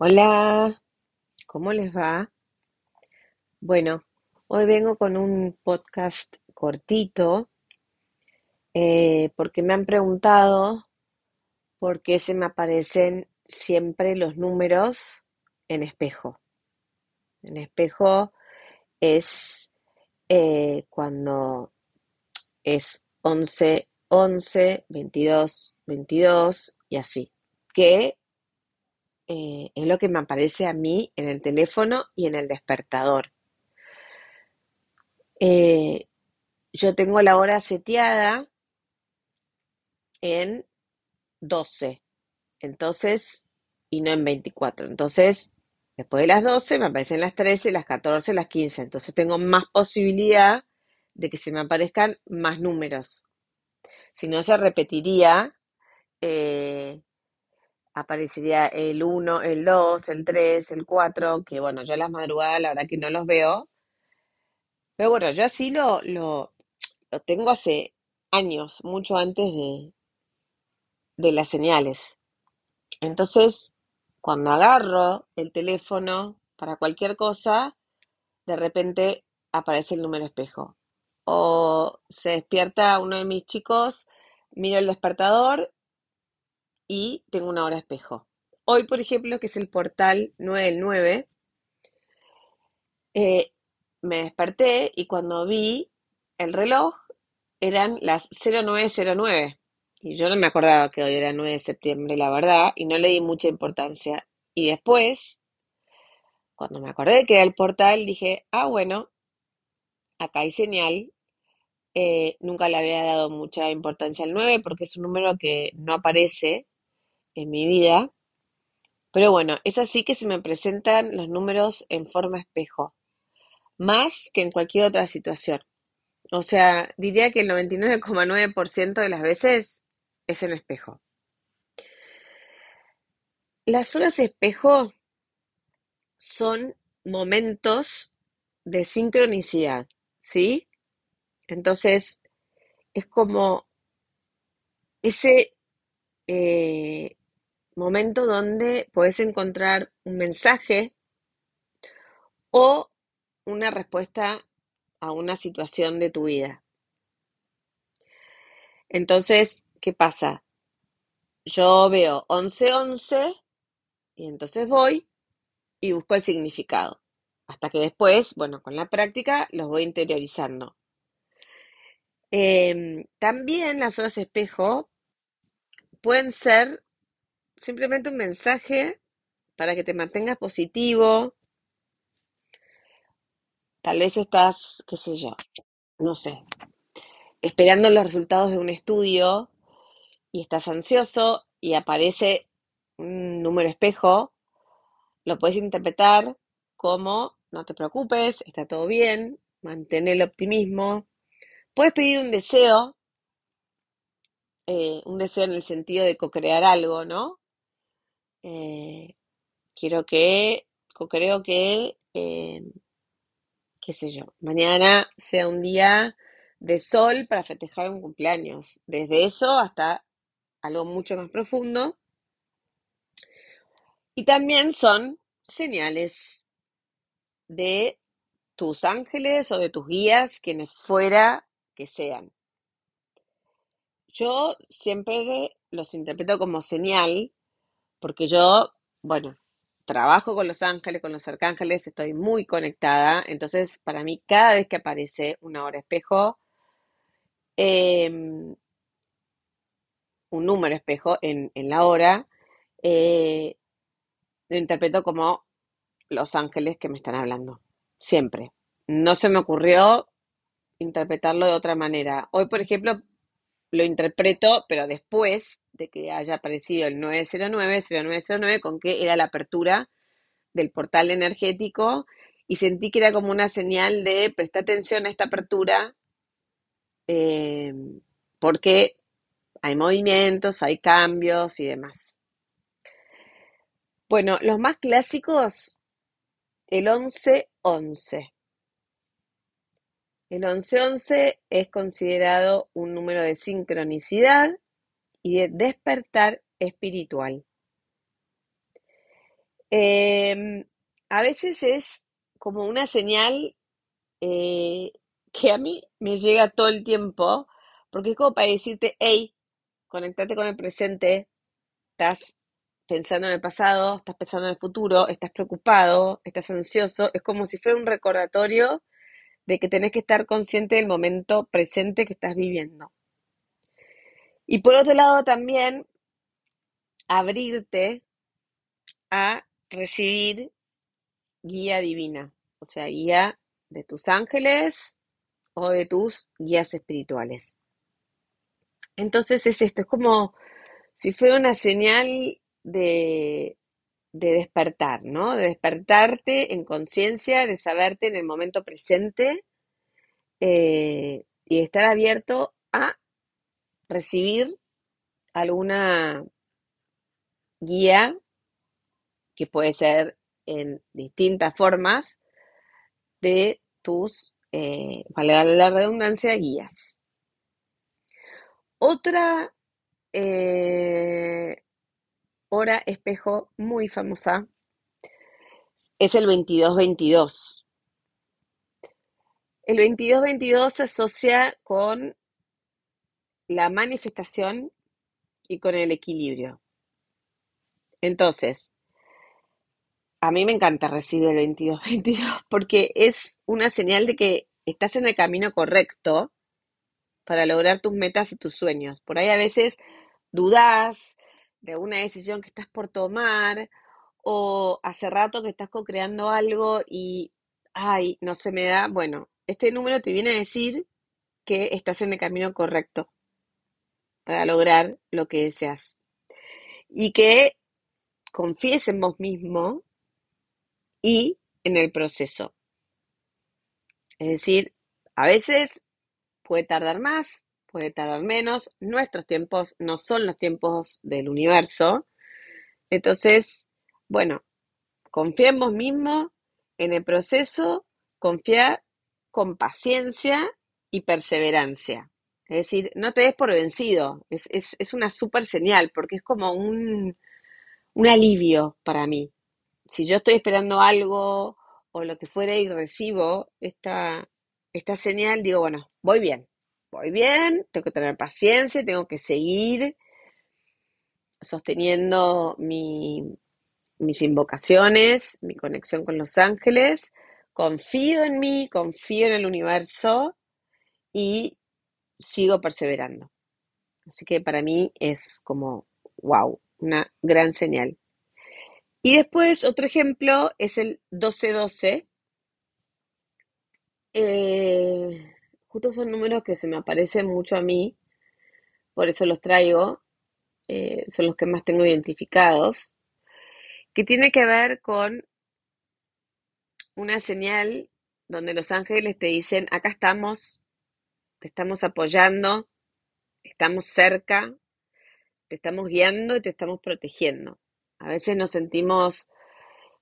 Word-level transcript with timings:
Hola, 0.00 0.80
¿cómo 1.48 1.72
les 1.72 1.92
va? 1.92 2.30
Bueno, 3.58 4.04
hoy 4.46 4.64
vengo 4.64 4.96
con 4.96 5.16
un 5.16 5.58
podcast 5.60 6.36
cortito 6.54 7.48
eh, 8.74 9.30
porque 9.34 9.60
me 9.60 9.74
han 9.74 9.84
preguntado 9.84 10.86
por 11.80 12.00
qué 12.00 12.20
se 12.20 12.34
me 12.34 12.46
aparecen 12.46 13.26
siempre 13.44 14.14
los 14.14 14.36
números 14.36 15.24
en 15.66 15.82
espejo. 15.82 16.38
En 17.42 17.56
espejo 17.56 18.32
es 19.00 19.72
eh, 20.28 20.86
cuando 20.90 21.72
es 22.62 23.04
11, 23.22 23.88
11, 24.06 24.84
22, 24.90 25.76
22 25.86 26.78
y 26.88 26.96
así, 26.98 27.32
que 27.74 28.16
eh, 29.28 29.70
es 29.74 29.86
lo 29.86 29.98
que 29.98 30.08
me 30.08 30.18
aparece 30.18 30.66
a 30.66 30.72
mí 30.72 31.12
en 31.16 31.28
el 31.28 31.42
teléfono 31.42 32.06
y 32.16 32.26
en 32.26 32.34
el 32.34 32.48
despertador. 32.48 33.32
Eh, 35.40 36.08
yo 36.72 36.94
tengo 36.94 37.22
la 37.22 37.36
hora 37.36 37.60
seteada 37.60 38.48
en 40.20 40.64
12, 41.40 42.02
entonces, 42.60 43.46
y 43.90 44.00
no 44.00 44.10
en 44.12 44.24
24. 44.24 44.86
Entonces, 44.86 45.52
después 45.96 46.22
de 46.22 46.28
las 46.28 46.42
12 46.44 46.78
me 46.78 46.86
aparecen 46.86 47.20
las 47.20 47.34
13, 47.34 47.72
las 47.72 47.86
14, 47.86 48.34
las 48.34 48.48
15. 48.48 48.82
Entonces 48.82 49.14
tengo 49.14 49.38
más 49.38 49.64
posibilidad 49.72 50.64
de 51.14 51.30
que 51.30 51.36
se 51.36 51.52
me 51.52 51.60
aparezcan 51.60 52.18
más 52.26 52.60
números. 52.60 53.24
Si 54.12 54.28
no, 54.28 54.42
se 54.42 54.56
repetiría, 54.56 55.54
eh, 56.20 57.00
aparecería 58.00 58.66
el 58.68 59.02
1, 59.02 59.42
el 59.42 59.64
2, 59.64 60.08
el 60.10 60.24
3, 60.24 60.70
el 60.72 60.86
4, 60.86 61.42
que 61.44 61.60
bueno, 61.60 61.82
yo 61.84 61.96
las 61.96 62.10
madrugadas 62.10 62.60
la 62.60 62.70
verdad 62.70 62.88
que 62.88 62.96
no 62.98 63.10
los 63.10 63.26
veo. 63.26 63.68
Pero 64.96 65.10
bueno, 65.10 65.30
yo 65.30 65.44
así 65.44 65.70
lo, 65.70 66.00
lo, 66.02 66.52
lo 67.10 67.20
tengo 67.20 67.50
hace 67.50 67.94
años, 68.30 68.84
mucho 68.84 69.16
antes 69.16 69.46
de, 69.46 69.92
de 71.16 71.32
las 71.32 71.48
señales. 71.48 72.18
Entonces, 73.00 73.72
cuando 74.20 74.50
agarro 74.52 75.26
el 75.36 75.52
teléfono 75.52 76.40
para 76.56 76.76
cualquier 76.76 77.16
cosa, 77.16 77.76
de 78.46 78.56
repente 78.56 79.24
aparece 79.52 79.94
el 79.94 80.02
número 80.02 80.24
espejo. 80.24 80.76
O 81.24 82.00
se 82.08 82.30
despierta 82.30 82.98
uno 82.98 83.18
de 83.18 83.24
mis 83.24 83.44
chicos, 83.46 84.08
miro 84.50 84.78
el 84.78 84.86
despertador 84.86 85.72
y 86.88 87.22
tengo 87.30 87.48
una 87.50 87.64
hora 87.64 87.78
espejo. 87.78 88.26
Hoy, 88.64 88.86
por 88.86 89.00
ejemplo, 89.00 89.38
que 89.38 89.46
es 89.46 89.56
el 89.56 89.68
portal 89.68 90.32
9 90.38 90.64
del 90.64 90.80
9, 90.80 91.28
eh, 93.14 93.52
me 94.02 94.24
desperté 94.24 94.92
y 94.94 95.06
cuando 95.06 95.46
vi 95.46 95.90
el 96.38 96.52
reloj 96.52 96.94
eran 97.60 97.98
las 98.00 98.28
0909. 98.30 99.58
Y 100.00 100.16
yo 100.16 100.28
no 100.28 100.36
me 100.36 100.46
acordaba 100.46 100.90
que 100.90 101.02
hoy 101.02 101.14
era 101.14 101.32
9 101.32 101.52
de 101.52 101.58
septiembre, 101.58 102.16
la 102.16 102.30
verdad, 102.30 102.72
y 102.76 102.86
no 102.86 102.98
le 102.98 103.08
di 103.08 103.20
mucha 103.20 103.48
importancia. 103.48 104.26
Y 104.54 104.68
después, 104.70 105.40
cuando 106.54 106.80
me 106.80 106.90
acordé 106.90 107.26
que 107.26 107.34
era 107.34 107.42
el 107.42 107.54
portal, 107.54 108.06
dije, 108.06 108.46
ah, 108.52 108.66
bueno, 108.66 109.10
acá 110.18 110.40
hay 110.40 110.50
señal. 110.52 111.12
Eh, 111.94 112.36
nunca 112.40 112.68
le 112.68 112.76
había 112.76 113.02
dado 113.02 113.30
mucha 113.30 113.70
importancia 113.70 114.24
al 114.24 114.32
9 114.32 114.60
porque 114.62 114.84
es 114.84 114.96
un 114.96 115.02
número 115.04 115.36
que 115.36 115.72
no 115.74 115.94
aparece 115.94 116.67
en 117.38 117.50
mi 117.50 117.66
vida. 117.68 118.10
Pero 119.12 119.30
bueno, 119.30 119.58
es 119.64 119.78
así 119.78 120.04
que 120.04 120.14
se 120.14 120.26
me 120.26 120.42
presentan 120.42 121.16
los 121.16 121.28
números 121.28 121.86
en 121.88 122.10
forma 122.10 122.40
espejo, 122.40 122.94
más 123.78 124.30
que 124.34 124.42
en 124.42 124.50
cualquier 124.50 124.86
otra 124.86 125.06
situación. 125.06 125.60
O 126.30 126.42
sea, 126.42 126.92
diría 126.96 127.30
que 127.30 127.40
el 127.40 127.48
99,9% 127.48 129.00
de 129.00 129.08
las 129.08 129.22
veces 129.22 129.84
es 130.26 130.42
en 130.42 130.52
espejo. 130.52 131.00
Las 133.64 133.94
horas 133.94 134.18
espejo 134.18 134.92
son 136.16 136.74
momentos 137.04 138.14
de 138.64 138.84
sincronicidad, 138.84 139.86
¿sí? 140.18 140.68
Entonces, 141.46 142.20
es 142.92 143.06
como 143.06 143.66
ese 145.02 145.54
eh, 146.26 147.17
momento 147.78 148.26
donde 148.26 148.88
puedes 148.92 149.20
encontrar 149.20 149.90
un 150.04 150.16
mensaje 150.16 150.94
o 152.50 152.90
una 153.44 153.70
respuesta 153.70 154.44
a 155.00 155.12
una 155.12 155.36
situación 155.36 155.98
de 155.98 156.10
tu 156.10 156.24
vida. 156.24 156.62
Entonces, 158.88 159.64
¿qué 159.80 159.92
pasa? 159.92 160.42
Yo 161.44 161.88
veo 161.88 162.26
11-11 162.28 163.40
y 164.16 164.26
entonces 164.26 164.68
voy 164.68 165.06
y 165.80 165.92
busco 165.92 166.14
el 166.14 166.22
significado. 166.22 167.00
Hasta 167.46 167.70
que 167.70 167.78
después, 167.78 168.34
bueno, 168.34 168.62
con 168.62 168.76
la 168.76 168.86
práctica 168.86 169.48
los 169.52 169.68
voy 169.68 169.82
interiorizando. 169.84 170.76
Em, 172.30 173.04
también 173.18 173.80
las 173.80 173.98
horas 173.98 174.18
espejo 174.18 174.90
pueden 176.02 176.32
ser 176.32 176.82
simplemente 177.60 178.10
un 178.10 178.16
mensaje 178.16 179.00
para 179.56 179.74
que 179.74 179.84
te 179.84 179.94
mantengas 179.94 180.38
positivo. 180.38 181.34
Tal 183.82 183.98
vez 183.98 184.16
estás, 184.16 184.82
qué 184.86 184.96
sé 184.96 185.16
yo, 185.16 185.36
no 185.98 186.14
sé, 186.14 186.42
esperando 187.42 187.90
los 187.90 188.04
resultados 188.04 188.50
de 188.50 188.58
un 188.58 188.68
estudio 188.68 189.50
y 190.32 190.42
estás 190.42 190.68
ansioso 190.68 191.44
y 191.60 191.74
aparece 191.74 192.48
un 192.96 193.42
número 193.42 193.68
espejo, 193.68 194.32
lo 195.24 195.38
puedes 195.38 195.56
interpretar 195.56 196.36
como 196.76 197.36
no 197.50 197.64
te 197.64 197.74
preocupes, 197.74 198.42
está 198.46 198.66
todo 198.66 198.86
bien, 198.86 199.38
mantén 199.62 200.08
el 200.08 200.22
optimismo. 200.22 201.06
Puedes 201.74 201.94
pedir 201.94 202.18
un 202.20 202.30
deseo, 202.30 202.96
eh, 204.66 205.00
un 205.06 205.18
deseo 205.18 205.44
en 205.44 205.52
el 205.52 205.62
sentido 205.62 206.04
de 206.04 206.16
co-crear 206.16 206.64
algo, 206.64 207.04
¿no? 207.04 207.37
Eh, 208.42 209.14
quiero 209.74 210.04
que, 210.04 210.66
co-creo 210.94 211.42
que, 211.42 211.96
eh, 212.14 212.62
qué 213.80 213.92
sé 213.92 214.10
yo, 214.10 214.32
mañana 214.40 215.08
sea 215.16 215.48
un 215.48 215.62
día 215.62 216.16
de 216.60 216.78
sol 216.80 217.26
para 217.28 217.42
festejar 217.42 217.90
un 217.90 218.00
cumpleaños. 218.00 218.80
Desde 218.86 219.24
eso 219.24 219.58
hasta 219.58 220.04
algo 220.62 220.84
mucho 220.84 221.16
más 221.16 221.30
profundo. 221.30 221.96
Y 224.14 224.24
también 224.24 224.72
son 224.72 225.18
señales 225.46 226.44
de 227.46 227.98
tus 228.56 228.84
ángeles 228.84 229.52
o 229.52 229.58
de 229.58 229.70
tus 229.70 229.86
guías, 229.86 230.40
quienes 230.40 230.70
fuera 230.72 231.46
que 231.74 231.86
sean. 231.86 232.32
Yo 234.08 234.56
siempre 234.68 235.56
los 235.70 235.94
interpreto 235.94 236.38
como 236.38 236.60
señal, 236.60 237.30
porque 238.00 238.28
yo, 238.28 238.72
bueno, 239.02 239.36
trabajo 239.84 240.34
con 240.34 240.46
los 240.46 240.62
ángeles, 240.62 241.02
con 241.02 241.12
los 241.12 241.26
arcángeles, 241.28 241.86
estoy 241.86 242.12
muy 242.14 242.44
conectada, 242.46 243.24
entonces 243.26 243.78
para 243.84 244.04
mí 244.04 244.22
cada 244.26 244.54
vez 244.54 244.68
que 244.68 244.76
aparece 244.76 245.38
una 245.40 245.64
hora 245.64 245.78
espejo, 245.78 246.38
em, 247.56 248.54
un 250.30 250.46
número 250.46 250.74
espejo 250.74 251.18
en, 251.22 251.50
la 251.54 251.84
hora, 251.86 252.26
eh, 252.82 253.56
lo 254.48 254.56
interpreto 254.58 255.02
como 255.02 255.44
los 256.10 256.34
ángeles 256.34 256.78
que 256.78 256.88
me 256.88 256.98
están 256.98 257.14
hablando, 257.14 257.60
siempre. 257.98 258.52
No 258.86 259.14
se 259.16 259.28
me 259.28 259.38
ocurrió 259.38 260.08
interpretarlo 260.78 261.46
de 261.46 261.52
otra 261.52 261.74
manera. 261.74 262.28
Hoy, 262.32 262.48
por 262.48 262.60
ejemplo, 262.60 263.02
lo 263.70 263.84
interpreto, 263.84 264.64
pero 264.68 264.86
después 264.86 265.60
de 265.78 265.88
que 265.88 266.10
haya 266.10 266.34
aparecido 266.34 266.86
el 266.88 267.00
909, 267.00 267.80
0909, 267.88 268.60
con 268.60 268.80
que 268.80 269.02
era 269.02 269.16
la 269.16 269.24
apertura 269.24 269.88
del 270.52 270.70
portal 270.70 271.10
energético 271.10 272.06
y 272.46 272.56
sentí 272.56 272.90
que 272.90 272.98
era 272.98 273.12
como 273.12 273.30
una 273.30 273.48
señal 273.48 274.04
de 274.04 274.32
prestar 274.34 274.62
atención 274.62 275.06
a 275.06 275.10
esta 275.10 275.24
apertura 275.24 275.94
eh, 277.06 277.72
porque 278.38 278.96
hay 279.62 279.76
movimientos, 279.76 280.62
hay 280.62 280.78
cambios 280.78 281.58
y 281.60 281.66
demás. 281.66 282.18
Bueno, 284.08 284.38
los 284.40 284.58
más 284.58 284.76
clásicos, 284.78 285.80
el 286.66 286.86
11-11. 286.86 288.32
El 290.30 290.42
11-11 290.42 291.38
es 291.50 291.68
considerado 291.68 292.68
un 292.74 292.94
número 292.94 293.22
de 293.22 293.34
sincronicidad 293.34 294.50
y 295.22 295.36
de 295.38 295.48
despertar 295.50 296.42
espiritual. 296.58 297.44
Em, 299.70 300.64
a 301.10 301.22
veces 301.22 301.62
es 301.62 302.06
como 302.38 302.64
una 302.64 302.86
señal 302.86 303.54
eh, 304.20 304.92
que 305.32 305.52
a 305.52 305.58
mí 305.58 305.82
me 306.00 306.18
llega 306.18 306.50
todo 306.50 306.68
el 306.68 306.84
tiempo, 306.84 307.46
porque 307.90 308.10
es 308.10 308.16
como 308.16 308.34
para 308.34 308.48
decirte, 308.48 308.96
hey, 308.98 309.34
conectate 309.88 310.34
con 310.34 310.46
el 310.46 310.56
presente, 310.56 311.28
estás 311.92 312.36
pensando 312.86 313.28
en 313.28 313.34
el 313.34 313.40
pasado, 313.40 313.96
estás 313.96 314.16
pensando 314.16 314.46
en 314.48 314.52
el 314.54 314.58
futuro, 314.58 315.08
estás 315.08 315.30
preocupado, 315.32 316.20
estás 316.24 316.50
ansioso, 316.50 317.10
es 317.12 317.22
como 317.22 317.46
si 317.46 317.58
fuera 317.58 317.78
un 317.78 317.86
recordatorio 317.86 318.82
de 319.46 319.58
que 319.58 319.68
tenés 319.68 319.92
que 319.92 320.00
estar 320.00 320.26
consciente 320.26 320.76
del 320.76 320.88
momento 320.88 321.44
presente 321.50 322.06
que 322.06 322.14
estás 322.14 322.34
viviendo. 322.34 322.92
Y 324.50 324.62
por 324.62 324.74
otro 324.74 324.94
lado 324.94 325.22
también 325.24 325.86
abrirte 327.06 328.02
a 329.10 329.44
recibir 329.68 330.50
guía 331.42 331.80
divina, 331.80 332.32
o 332.58 332.64
sea, 332.64 332.86
guía 332.86 333.38
de 333.68 333.84
tus 333.84 334.08
ángeles 334.08 334.98
o 335.52 335.68
de 335.68 335.84
tus 335.84 336.30
guías 336.38 336.72
espirituales. 336.72 337.56
Entonces 338.96 339.46
es 339.46 339.60
esto, 339.60 339.82
es 339.82 339.86
como 339.86 340.34
si 340.96 341.12
fuera 341.12 341.36
una 341.36 341.52
señal 341.52 342.40
de, 342.62 343.58
despertar, 344.12 345.04
¿no? 345.04 345.36
De 345.36 345.48
despertarte 345.48 346.54
en 346.54 346.64
conciencia, 346.64 347.46
de 347.46 347.58
saberte 347.58 348.06
en 348.06 348.16
el 348.16 348.24
momento 348.24 348.64
presente 348.64 349.44
eh, 350.40 351.22
y 351.44 351.60
estar 351.60 351.84
abierto 351.84 352.54
a 352.72 352.96
recibir 353.88 354.58
alguna 355.32 356.24
guía 357.60 358.16
que 359.34 359.46
puede 359.46 359.72
ser 359.72 360.16
en 360.46 360.82
distintas 360.92 361.54
formas 361.56 362.18
de 363.20 363.60
tus, 363.82 364.34
eh, 364.52 365.04
la 365.16 365.70
redundancia, 365.70 366.34
guías. 366.34 366.98
Otra 368.78 369.52
eh, 370.12 371.62
hora 372.48 372.82
espejo 372.86 373.50
muy 373.56 373.88
famosa 373.88 374.46
es 375.98 376.14
el 376.14 376.26
2222. 376.26 377.66
El 379.64 379.76
2222 379.76 380.72
se 380.72 380.82
asocia 380.84 381.58
con 381.62 382.16
la 383.48 383.70
manifestación 383.70 384.70
y 385.48 385.58
con 385.58 385.74
el 385.74 385.90
equilibrio. 385.90 386.60
Entonces, 388.00 388.72
a 390.20 390.30
mí 390.30 390.44
me 390.44 390.52
encanta 390.52 390.88
recibir 390.88 391.30
el 391.30 391.48
2222 391.48 392.44
porque 392.48 392.92
es 392.94 393.40
una 393.46 393.70
señal 393.70 394.06
de 394.06 394.16
que 394.16 394.46
estás 394.66 394.96
en 394.96 395.08
el 395.08 395.16
camino 395.16 395.52
correcto 395.52 396.30
para 397.24 397.46
lograr 397.46 397.80
tus 397.80 397.92
metas 397.92 398.32
y 398.32 398.36
tus 398.36 398.54
sueños. 398.54 399.00
Por 399.00 399.18
ahí 399.18 399.28
a 399.28 399.36
veces 399.36 399.78
dudas 400.30 401.16
de 401.60 401.76
una 401.76 401.98
decisión 401.98 402.42
que 402.42 402.48
estás 402.48 402.68
por 402.68 402.88
tomar 402.88 403.70
o 404.22 404.78
hace 404.82 405.08
rato 405.08 405.42
que 405.42 405.50
estás 405.50 405.70
co-creando 405.70 406.28
algo 406.28 406.82
y, 406.86 407.32
ay, 407.72 408.18
no 408.20 408.34
se 408.34 408.52
me 408.52 408.64
da. 408.64 408.88
Bueno, 408.88 409.28
este 409.46 409.72
número 409.72 410.00
te 410.00 410.12
viene 410.12 410.30
a 410.32 410.38
decir 410.38 410.86
que 411.44 411.70
estás 411.72 412.02
en 412.02 412.12
el 412.12 412.18
camino 412.18 412.52
correcto 412.52 413.08
para 414.28 414.44
lograr 414.44 414.98
lo 415.10 415.26
que 415.26 415.44
deseas. 415.44 415.96
Y 416.90 417.12
que 417.12 417.56
confíes 418.30 418.86
en 418.88 419.00
vos 419.00 419.18
mismo 419.18 419.84
y 421.00 421.38
en 421.64 421.78
el 421.78 421.90
proceso. 421.90 422.52
Es 424.18 424.28
decir, 424.28 424.74
a 425.16 425.26
veces 425.26 425.82
puede 426.42 426.64
tardar 426.64 427.00
más, 427.00 427.46
puede 427.72 427.90
tardar 427.90 428.22
menos, 428.22 428.68
nuestros 428.80 429.24
tiempos 429.24 429.74
no 429.78 429.96
son 429.96 430.26
los 430.26 430.36
tiempos 430.36 431.00
del 431.02 431.30
universo. 431.30 432.06
Entonces, 432.90 433.66
bueno, 434.08 434.44
confía 435.10 435.48
en 435.48 435.58
vos 435.58 435.72
mismo, 435.72 436.32
en 436.76 436.92
el 436.92 437.02
proceso, 437.02 437.86
confía 438.18 438.84
con 439.30 439.56
paciencia 439.56 440.50
y 440.90 441.00
perseverancia. 441.00 442.10
Es 442.48 442.56
decir, 442.56 442.90
no 442.94 443.12
te 443.12 443.20
des 443.20 443.34
por 443.34 443.52
vencido, 443.52 444.24
es, 444.30 444.94
una 444.94 445.10
súper 445.10 445.44
señal 445.44 445.90
porque 445.94 446.16
es 446.16 446.22
como 446.22 446.52
un, 446.52 447.16
un 447.92 448.08
alivio 448.08 448.78
para 448.84 449.06
mí. 449.06 449.30
Si 449.84 450.06
yo 450.06 450.16
estoy 450.16 450.34
esperando 450.34 450.80
algo 450.80 451.58
o 451.92 452.04
lo 452.04 452.16
que 452.16 452.26
fuera 452.26 452.56
y 452.56 452.68
recibo 452.68 453.50
esta, 453.60 454.28
esta 454.72 454.96
señal, 454.96 455.42
digo, 455.42 455.60
bueno, 455.60 455.90
voy 456.00 456.20
bien, 456.20 456.48
voy 456.90 457.10
bien, 457.10 457.66
tengo 457.70 457.84
que 457.84 457.90
tener 457.90 458.16
paciencia, 458.16 458.82
tengo 458.84 459.06
que 459.06 459.18
seguir 459.18 459.96
sosteniendo 461.42 462.56
mis 462.58 464.22
invocaciones, 464.22 465.38
mi 465.42 465.54
conexión 465.54 466.04
con 466.04 466.16
los 466.16 466.38
ángeles, 466.38 467.12
confío 467.52 468.24
en 468.24 468.38
mí, 468.38 468.70
confío 468.70 469.26
en 469.26 469.34
el 469.34 469.44
universo 469.44 470.34
y 471.12 471.58
sigo 472.18 472.60
perseverando. 472.60 473.30
Así 474.06 474.24
que 474.24 474.40
para 474.40 474.62
mí 474.62 474.92
es 474.98 475.40
como, 475.44 475.86
wow, 476.22 476.60
una 476.78 477.12
gran 477.22 477.52
señal. 477.52 477.98
Y 479.02 479.16
después 479.16 479.64
otro 479.64 479.86
ejemplo 479.86 480.50
es 480.58 480.78
el 480.78 481.00
1212. 481.10 482.06
Eh, 484.14 485.34
justo 485.68 485.90
son 485.92 486.10
números 486.10 486.42
que 486.42 486.56
se 486.56 486.66
me 486.66 486.76
aparecen 486.76 487.26
mucho 487.26 487.56
a 487.56 487.62
mí, 487.62 487.96
por 488.94 489.08
eso 489.08 489.26
los 489.26 489.40
traigo, 489.40 490.02
eh, 490.66 491.04
son 491.08 491.26
los 491.26 491.36
que 491.36 491.46
más 491.46 491.64
tengo 491.64 491.84
identificados, 491.84 492.96
que 493.94 494.04
tiene 494.04 494.32
que 494.32 494.44
ver 494.44 494.80
con 494.80 495.24
una 496.96 497.20
señal 497.20 497.88
donde 498.28 498.54
los 498.54 498.72
ángeles 498.72 499.18
te 499.18 499.26
dicen, 499.28 499.68
acá 499.70 499.88
estamos, 499.90 500.57
te 501.38 501.48
estamos 501.48 501.84
apoyando, 501.84 502.68
estamos 503.42 503.86
cerca, 503.86 504.54
te 505.48 505.56
estamos 505.56 505.88
guiando 505.88 506.36
y 506.36 506.42
te 506.42 506.50
estamos 506.50 506.80
protegiendo. 506.80 507.58
A 507.98 508.08
veces 508.08 508.36
nos 508.36 508.50
sentimos, 508.50 509.28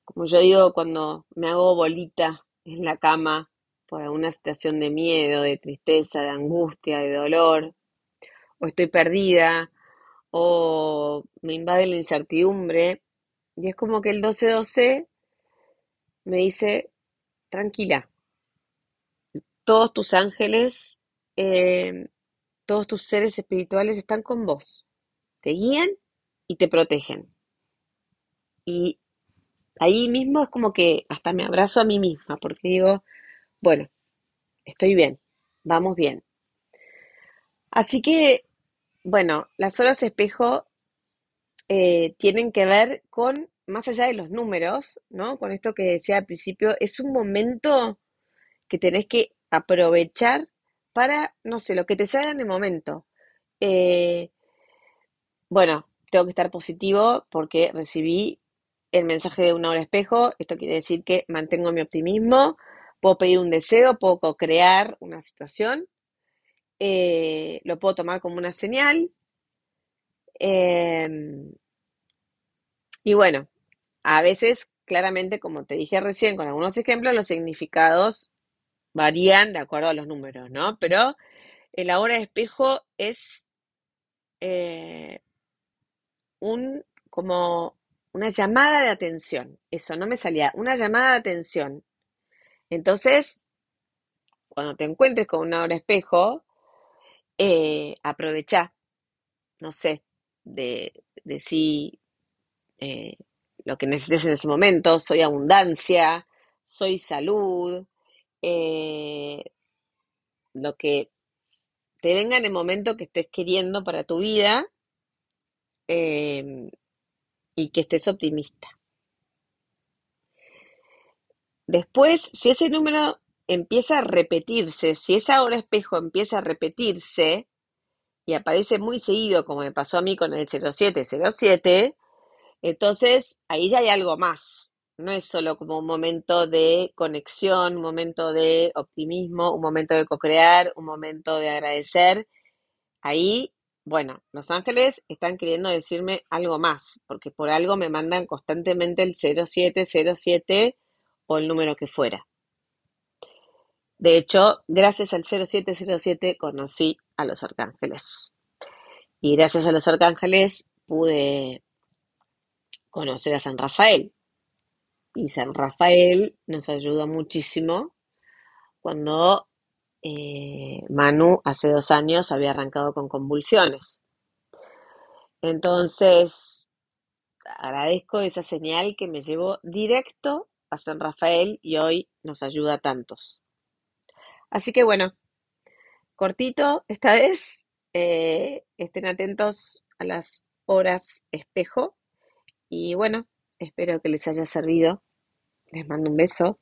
como 0.04 0.26
yo 0.26 0.40
digo, 0.40 0.72
cuando 0.72 1.26
me 1.34 1.48
hago 1.48 1.74
bolita 1.74 2.44
en 2.64 2.84
la 2.84 2.96
cama 2.96 3.50
por 3.86 4.02
alguna 4.02 4.30
situación 4.30 4.80
de 4.80 4.90
miedo, 4.90 5.42
de 5.42 5.58
tristeza, 5.58 6.20
de 6.20 6.30
angustia, 6.30 6.98
de 6.98 7.14
dolor, 7.14 7.74
o 8.58 8.66
estoy 8.66 8.88
perdida, 8.88 9.70
o 10.30 11.24
me 11.42 11.54
invade 11.54 11.86
la 11.86 11.96
incertidumbre, 11.96 13.02
y 13.54 13.68
es 13.68 13.76
como 13.76 14.00
que 14.00 14.10
el 14.10 14.16
1212 14.16 15.06
me 16.24 16.38
dice, 16.38 16.90
tranquila, 17.48 18.08
todos 19.64 19.92
tus 19.92 20.14
ángeles, 20.14 20.98
eh, 21.36 22.08
todos 22.66 22.86
tus 22.86 23.02
seres 23.02 23.38
espirituales 23.38 23.98
están 23.98 24.22
con 24.22 24.46
vos, 24.46 24.86
te 25.40 25.50
guían 25.50 25.88
y 26.48 26.56
te 26.56 26.68
protegen. 26.68 27.28
Y 28.64 28.98
ahí 29.78 30.08
mismo 30.08 30.42
es 30.42 30.48
como 30.48 30.72
que 30.72 31.06
hasta 31.08 31.32
me 31.32 31.44
abrazo 31.44 31.80
a 31.80 31.84
mí 31.84 31.98
misma, 31.98 32.36
porque 32.38 32.68
digo, 32.68 33.04
bueno, 33.60 33.88
estoy 34.64 34.94
bien, 34.94 35.20
vamos 35.64 35.96
bien. 35.96 36.24
Así 37.70 38.02
que, 38.02 38.44
bueno, 39.04 39.48
las 39.56 39.78
horas 39.80 40.02
espejo 40.02 40.66
eh, 41.68 42.14
tienen 42.18 42.52
que 42.52 42.64
ver 42.64 43.02
con, 43.10 43.50
más 43.66 43.88
allá 43.88 44.06
de 44.06 44.14
los 44.14 44.30
números, 44.30 45.00
¿no? 45.10 45.38
Con 45.38 45.52
esto 45.52 45.74
que 45.74 45.82
decía 45.84 46.18
al 46.18 46.26
principio, 46.26 46.76
es 46.80 47.00
un 47.00 47.12
momento 47.12 47.98
que 48.68 48.78
tenés 48.78 49.06
que 49.06 49.32
aprovechar 49.50 50.48
para, 50.96 51.34
no 51.44 51.58
sé, 51.58 51.74
lo 51.74 51.84
que 51.84 51.94
te 51.94 52.06
salga 52.06 52.30
en 52.30 52.40
el 52.40 52.46
momento. 52.46 53.04
Eh, 53.60 54.30
bueno, 55.50 55.86
tengo 56.10 56.24
que 56.24 56.30
estar 56.30 56.50
positivo 56.50 57.26
porque 57.30 57.70
recibí 57.70 58.40
el 58.92 59.04
mensaje 59.04 59.42
de 59.42 59.52
una 59.52 59.68
hora 59.68 59.82
espejo. 59.82 60.32
Esto 60.38 60.56
quiere 60.56 60.76
decir 60.76 61.04
que 61.04 61.26
mantengo 61.28 61.70
mi 61.70 61.82
optimismo, 61.82 62.56
puedo 63.00 63.18
pedir 63.18 63.40
un 63.40 63.50
deseo, 63.50 63.98
puedo 63.98 64.36
crear 64.36 64.96
una 65.00 65.20
situación, 65.20 65.86
eh, 66.78 67.60
lo 67.64 67.78
puedo 67.78 67.96
tomar 67.96 68.22
como 68.22 68.36
una 68.36 68.52
señal. 68.52 69.10
Em, 70.40 71.52
y 73.04 73.12
bueno, 73.14 73.48
a 74.02 74.22
veces, 74.22 74.70
claramente, 74.86 75.40
como 75.40 75.66
te 75.66 75.76
dije 75.76 76.00
recién, 76.00 76.36
con 76.36 76.46
algunos 76.48 76.76
ejemplos, 76.78 77.14
los 77.14 77.26
significados 77.26 78.32
varían 78.96 79.52
de 79.52 79.58
acuerdo 79.58 79.88
a 79.90 79.94
los 79.94 80.06
números, 80.06 80.50
¿no? 80.50 80.78
Pero 80.78 81.16
el 81.72 81.90
ahora 81.90 82.14
de 82.14 82.22
espejo 82.22 82.80
es 82.96 83.44
eh, 84.40 85.20
un 86.40 86.82
como 87.10 87.76
una 88.12 88.28
llamada 88.30 88.80
de 88.82 88.88
atención. 88.88 89.58
Eso 89.70 89.94
no 89.96 90.06
me 90.06 90.16
salía, 90.16 90.50
una 90.54 90.76
llamada 90.76 91.12
de 91.12 91.18
atención. 91.18 91.84
Entonces, 92.70 93.38
cuando 94.48 94.74
te 94.74 94.84
encuentres 94.84 95.26
con 95.26 95.46
una 95.46 95.62
hora 95.62 95.76
espejo, 95.76 96.42
eh, 97.36 97.94
aprovecha, 98.02 98.72
no 99.60 99.72
sé, 99.72 100.02
de, 100.44 101.04
de 101.24 101.38
si 101.38 102.00
eh, 102.78 103.16
lo 103.64 103.76
que 103.76 103.86
necesites 103.86 104.24
en 104.24 104.32
ese 104.32 104.48
momento, 104.48 104.98
soy 105.00 105.20
abundancia, 105.20 106.26
soy 106.64 106.98
salud, 106.98 107.86
eh, 108.42 109.42
lo 110.54 110.74
que 110.76 111.10
te 112.00 112.14
venga 112.14 112.36
en 112.36 112.44
el 112.44 112.52
momento 112.52 112.96
que 112.96 113.04
estés 113.04 113.26
queriendo 113.30 113.84
para 113.84 114.04
tu 114.04 114.18
vida 114.18 114.66
em, 115.88 116.70
y 117.56 117.70
que 117.70 117.80
estés 117.82 118.08
optimista. 118.08 118.68
Después, 121.66 122.30
si 122.32 122.50
ese 122.50 122.68
número 122.68 123.18
empieza 123.48 123.98
a 123.98 124.02
repetirse, 124.02 124.94
si 124.94 125.14
esa 125.14 125.42
hora 125.42 125.56
espejo 125.58 125.96
empieza 125.96 126.38
a 126.38 126.42
repetirse 126.42 127.48
y 128.24 128.34
aparece 128.34 128.78
muy 128.78 128.98
seguido, 128.98 129.44
como 129.44 129.60
me 129.60 129.72
pasó 129.72 129.98
a 129.98 130.02
mí 130.02 130.16
con 130.16 130.32
el 130.34 130.48
0707, 130.48 131.96
entonces 132.62 133.40
ahí 133.48 133.68
ya 133.68 133.78
hay 133.78 133.88
algo 133.88 134.16
más. 134.16 134.72
No 134.98 135.12
es 135.12 135.26
solo 135.26 135.56
como 135.58 135.78
un 135.78 135.86
momento 135.86 136.46
de 136.46 136.92
conexión, 136.94 137.76
un 137.76 137.82
momento 137.82 138.32
de 138.32 138.72
optimismo, 138.74 139.54
un 139.54 139.60
momento 139.60 139.94
de 139.94 140.06
co-crear, 140.06 140.72
un 140.74 140.86
momento 140.86 141.36
de 141.36 141.50
agradecer. 141.50 142.26
Ahí, 143.02 143.52
bueno, 143.84 144.22
los 144.32 144.50
ángeles 144.50 145.02
están 145.08 145.36
queriendo 145.36 145.68
decirme 145.68 146.22
algo 146.30 146.58
más, 146.58 146.98
porque 147.06 147.30
por 147.30 147.50
algo 147.50 147.76
me 147.76 147.90
mandan 147.90 148.26
constantemente 148.26 149.02
el 149.02 149.14
0707 149.14 150.78
o 151.26 151.38
el 151.38 151.46
número 151.46 151.76
que 151.76 151.86
fuera. 151.86 152.26
De 153.98 154.16
hecho, 154.16 154.60
gracias 154.66 155.12
al 155.12 155.24
0707 155.24 156.38
conocí 156.38 156.96
a 157.18 157.26
los 157.26 157.42
arcángeles. 157.42 158.32
Y 159.20 159.36
gracias 159.36 159.66
a 159.66 159.72
los 159.72 159.86
arcángeles 159.88 160.66
pude 160.86 161.62
conocer 162.88 163.34
a 163.34 163.40
San 163.40 163.58
Rafael. 163.58 164.12
Y 165.16 165.30
San 165.30 165.54
Rafael 165.54 166.36
nos 166.46 166.68
ayudó 166.68 167.06
muchísimo 167.06 167.94
cuando 168.82 169.48
eh, 170.02 170.82
Manu 170.90 171.40
hace 171.42 171.70
dos 171.70 171.90
años 171.90 172.32
había 172.32 172.50
arrancado 172.50 172.92
con 172.92 173.08
convulsiones. 173.08 174.02
Entonces, 175.40 176.68
agradezco 177.46 178.20
esa 178.20 178.42
señal 178.42 178.94
que 178.98 179.08
me 179.08 179.22
llevó 179.22 179.58
directo 179.62 180.48
a 180.68 180.76
San 180.76 181.00
Rafael 181.00 181.60
y 181.62 181.78
hoy 181.78 182.10
nos 182.22 182.42
ayuda 182.42 182.74
a 182.74 182.78
tantos. 182.78 183.42
Así 184.50 184.70
que 184.74 184.84
bueno, 184.84 185.14
cortito 186.14 186.84
esta 186.88 187.14
vez. 187.14 187.64
Eh, 187.94 188.64
estén 188.76 189.06
atentos 189.06 189.82
a 189.98 190.04
las 190.04 190.44
horas 190.66 191.24
espejo. 191.32 191.96
Y 192.68 192.94
bueno, 192.94 193.26
espero 193.58 194.02
que 194.02 194.10
les 194.10 194.28
haya 194.28 194.44
servido. 194.44 195.02
Les 195.72 195.84
mando 195.86 196.10
un 196.10 196.16
beso. 196.16 196.58